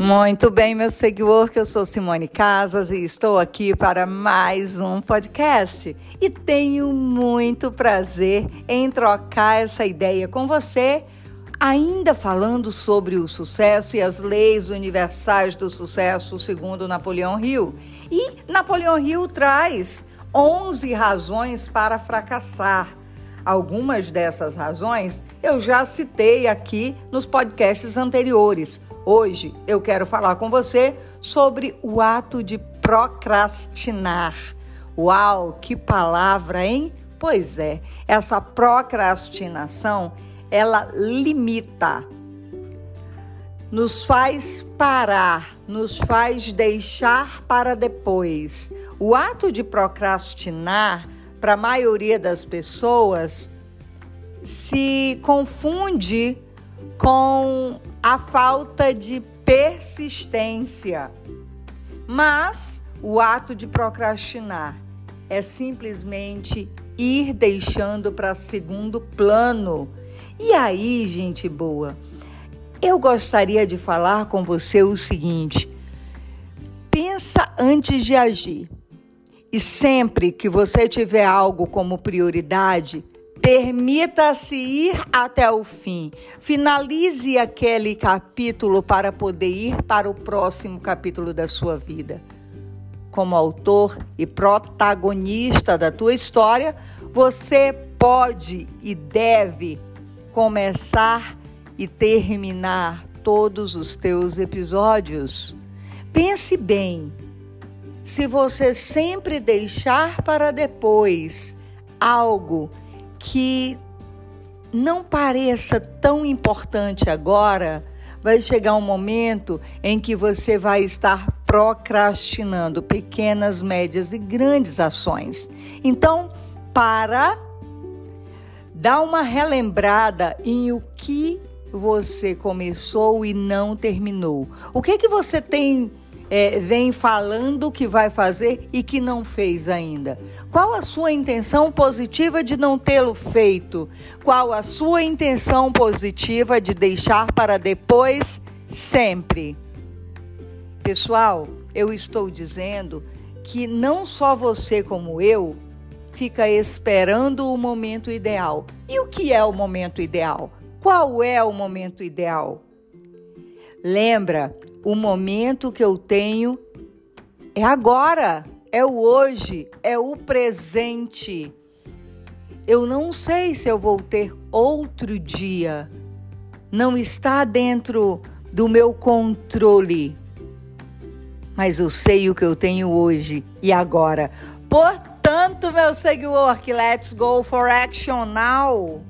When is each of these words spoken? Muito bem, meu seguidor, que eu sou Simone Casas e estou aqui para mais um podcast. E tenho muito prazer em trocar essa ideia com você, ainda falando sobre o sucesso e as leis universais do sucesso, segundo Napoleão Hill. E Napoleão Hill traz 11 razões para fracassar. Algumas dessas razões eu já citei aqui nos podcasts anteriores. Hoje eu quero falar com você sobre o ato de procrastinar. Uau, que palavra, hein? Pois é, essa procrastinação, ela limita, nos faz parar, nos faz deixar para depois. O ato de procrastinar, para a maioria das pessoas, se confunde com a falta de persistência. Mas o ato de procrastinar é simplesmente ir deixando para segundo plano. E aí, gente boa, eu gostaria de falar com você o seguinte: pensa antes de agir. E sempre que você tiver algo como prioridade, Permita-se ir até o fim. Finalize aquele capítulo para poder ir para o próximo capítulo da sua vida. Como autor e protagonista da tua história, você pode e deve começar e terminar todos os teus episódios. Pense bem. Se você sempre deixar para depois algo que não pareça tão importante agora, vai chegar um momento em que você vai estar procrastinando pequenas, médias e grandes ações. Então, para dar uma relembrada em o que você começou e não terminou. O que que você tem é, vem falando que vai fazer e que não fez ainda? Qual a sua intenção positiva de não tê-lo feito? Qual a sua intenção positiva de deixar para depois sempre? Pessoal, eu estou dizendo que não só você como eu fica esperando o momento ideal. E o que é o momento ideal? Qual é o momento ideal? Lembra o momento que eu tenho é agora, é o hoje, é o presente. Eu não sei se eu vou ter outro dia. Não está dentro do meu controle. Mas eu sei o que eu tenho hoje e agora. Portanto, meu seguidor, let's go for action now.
Muito 0.00 0.48
bem, 0.48 0.76
meu 0.76 0.92
seguidor, 0.92 1.50
que 1.50 1.58
eu 1.58 1.66
sou 1.66 1.84
Simone 1.84 2.28
Casas 2.28 2.92
e 2.92 3.02
estou 3.02 3.36
aqui 3.36 3.74
para 3.74 4.06
mais 4.06 4.78
um 4.78 5.00
podcast. 5.00 5.96
E 6.20 6.30
tenho 6.30 6.92
muito 6.92 7.72
prazer 7.72 8.48
em 8.68 8.92
trocar 8.92 9.60
essa 9.60 9.84
ideia 9.84 10.28
com 10.28 10.46
você, 10.46 11.02
ainda 11.58 12.14
falando 12.14 12.70
sobre 12.70 13.16
o 13.16 13.26
sucesso 13.26 13.96
e 13.96 14.00
as 14.00 14.20
leis 14.20 14.70
universais 14.70 15.56
do 15.56 15.68
sucesso, 15.68 16.38
segundo 16.38 16.86
Napoleão 16.86 17.40
Hill. 17.44 17.74
E 18.08 18.30
Napoleão 18.46 19.00
Hill 19.00 19.26
traz 19.26 20.04
11 20.32 20.92
razões 20.92 21.66
para 21.66 21.98
fracassar. 21.98 22.96
Algumas 23.44 24.12
dessas 24.12 24.54
razões 24.54 25.24
eu 25.42 25.58
já 25.58 25.84
citei 25.84 26.46
aqui 26.46 26.94
nos 27.10 27.26
podcasts 27.26 27.96
anteriores. 27.96 28.80
Hoje 29.10 29.54
eu 29.66 29.80
quero 29.80 30.04
falar 30.04 30.36
com 30.36 30.50
você 30.50 30.94
sobre 31.18 31.74
o 31.80 31.98
ato 31.98 32.42
de 32.42 32.58
procrastinar. 32.58 34.34
Uau, 34.98 35.56
que 35.62 35.74
palavra, 35.74 36.66
hein? 36.66 36.92
Pois 37.18 37.58
é, 37.58 37.80
essa 38.06 38.38
procrastinação, 38.38 40.12
ela 40.50 40.90
limita, 40.92 42.04
nos 43.70 44.04
faz 44.04 44.62
parar, 44.76 45.56
nos 45.66 45.96
faz 45.96 46.52
deixar 46.52 47.40
para 47.44 47.74
depois. 47.74 48.70
O 48.98 49.14
ato 49.14 49.50
de 49.50 49.64
procrastinar, 49.64 51.08
para 51.40 51.54
a 51.54 51.56
maioria 51.56 52.18
das 52.18 52.44
pessoas, 52.44 53.50
se 54.44 55.18
confunde 55.22 56.36
com 56.98 57.80
a 58.08 58.16
falta 58.16 58.94
de 58.94 59.20
persistência. 59.44 61.10
Mas 62.06 62.82
o 63.02 63.20
ato 63.20 63.54
de 63.54 63.66
procrastinar 63.66 64.80
é 65.28 65.42
simplesmente 65.42 66.70
ir 66.96 67.34
deixando 67.34 68.10
para 68.10 68.34
segundo 68.34 68.98
plano. 68.98 69.90
E 70.40 70.54
aí, 70.54 71.06
gente 71.06 71.50
boa, 71.50 71.94
eu 72.80 72.98
gostaria 72.98 73.66
de 73.66 73.76
falar 73.76 74.24
com 74.24 74.42
você 74.42 74.82
o 74.82 74.96
seguinte: 74.96 75.68
pensa 76.90 77.52
antes 77.58 78.06
de 78.06 78.16
agir. 78.16 78.70
E 79.52 79.60
sempre 79.60 80.32
que 80.32 80.48
você 80.48 80.88
tiver 80.88 81.26
algo 81.26 81.66
como 81.66 81.98
prioridade, 81.98 83.04
Permita-se 83.48 84.56
ir 84.56 85.00
até 85.10 85.50
o 85.50 85.64
fim. 85.64 86.12
Finalize 86.38 87.38
aquele 87.38 87.94
capítulo 87.94 88.82
para 88.82 89.10
poder 89.10 89.48
ir 89.48 89.82
para 89.84 90.06
o 90.06 90.12
próximo 90.12 90.78
capítulo 90.78 91.32
da 91.32 91.48
sua 91.48 91.74
vida. 91.74 92.22
Como 93.10 93.34
autor 93.34 93.98
e 94.18 94.26
protagonista 94.26 95.78
da 95.78 95.90
tua 95.90 96.12
história, 96.12 96.76
você 97.10 97.72
pode 97.98 98.68
e 98.82 98.94
deve 98.94 99.80
começar 100.34 101.34
e 101.78 101.88
terminar 101.88 103.02
todos 103.24 103.76
os 103.76 103.96
teus 103.96 104.38
episódios. 104.38 105.56
Pense 106.12 106.54
bem. 106.54 107.10
Se 108.04 108.26
você 108.26 108.74
sempre 108.74 109.40
deixar 109.40 110.20
para 110.20 110.50
depois 110.50 111.56
algo 111.98 112.70
que 113.18 113.78
não 114.72 115.02
pareça 115.02 115.80
tão 115.80 116.24
importante 116.24 117.08
agora, 117.08 117.84
vai 118.22 118.40
chegar 118.40 118.74
um 118.74 118.80
momento 118.80 119.60
em 119.82 119.98
que 119.98 120.14
você 120.14 120.58
vai 120.58 120.82
estar 120.82 121.30
procrastinando 121.46 122.82
pequenas, 122.82 123.62
médias 123.62 124.12
e 124.12 124.18
grandes 124.18 124.78
ações. 124.78 125.48
Então, 125.82 126.30
para 126.74 127.38
dar 128.74 129.00
uma 129.00 129.22
relembrada 129.22 130.36
em 130.44 130.70
o 130.72 130.82
que 130.94 131.40
você 131.72 132.34
começou 132.34 133.24
e 133.24 133.34
não 133.34 133.76
terminou. 133.76 134.48
O 134.72 134.80
que 134.80 134.96
que 134.98 135.08
você 135.08 135.40
tem 135.40 135.90
é, 136.30 136.58
vem 136.58 136.92
falando 136.92 137.70
que 137.70 137.86
vai 137.86 138.10
fazer 138.10 138.68
e 138.72 138.82
que 138.82 139.00
não 139.00 139.24
fez 139.24 139.68
ainda? 139.68 140.18
Qual 140.50 140.74
a 140.74 140.82
sua 140.82 141.10
intenção 141.12 141.72
positiva 141.72 142.44
de 142.44 142.56
não 142.56 142.78
tê-lo 142.78 143.14
feito? 143.14 143.88
Qual 144.24 144.52
a 144.52 144.62
sua 144.62 145.02
intenção 145.02 145.72
positiva 145.72 146.60
de 146.60 146.74
deixar 146.74 147.32
para 147.32 147.58
depois 147.58 148.40
sempre? 148.66 149.56
Pessoal, 150.82 151.48
eu 151.74 151.92
estou 151.92 152.30
dizendo 152.30 153.02
que 153.42 153.66
não 153.66 154.04
só 154.04 154.34
você 154.34 154.82
como 154.82 155.20
eu 155.20 155.56
fica 156.12 156.48
esperando 156.48 157.52
o 157.52 157.56
momento 157.56 158.10
ideal. 158.10 158.66
E 158.88 158.98
o 158.98 159.06
que 159.06 159.32
é 159.32 159.44
o 159.44 159.52
momento 159.52 160.02
ideal? 160.02 160.50
Qual 160.80 161.22
é 161.22 161.42
o 161.42 161.52
momento 161.52 162.02
ideal? 162.02 162.62
Lembra 163.82 164.56
o 164.84 164.94
momento 164.94 165.70
que 165.70 165.84
eu 165.84 165.96
tenho 165.96 166.58
é 167.54 167.62
agora, 167.62 168.44
é 168.72 168.84
o 168.84 168.98
hoje, 168.98 169.68
é 169.82 169.96
o 169.98 170.16
presente. 170.16 171.52
Eu 172.66 172.86
não 172.86 173.12
sei 173.12 173.54
se 173.54 173.68
eu 173.68 173.78
vou 173.78 174.00
ter 174.00 174.34
outro 174.50 175.18
dia. 175.18 175.90
Não 176.70 176.96
está 176.96 177.44
dentro 177.44 178.20
do 178.52 178.68
meu 178.68 178.92
controle. 178.92 180.16
Mas 181.56 181.78
eu 181.78 181.88
sei 181.88 182.28
o 182.28 182.34
que 182.34 182.44
eu 182.44 182.56
tenho 182.56 182.90
hoje 182.90 183.44
e 183.62 183.72
agora. 183.72 184.30
Portanto, 184.68 185.72
meu 185.72 185.94
seguidor, 185.94 186.58
let's 186.66 187.12
go 187.12 187.42
for 187.42 187.68
action 187.68 188.26
now. 188.26 189.02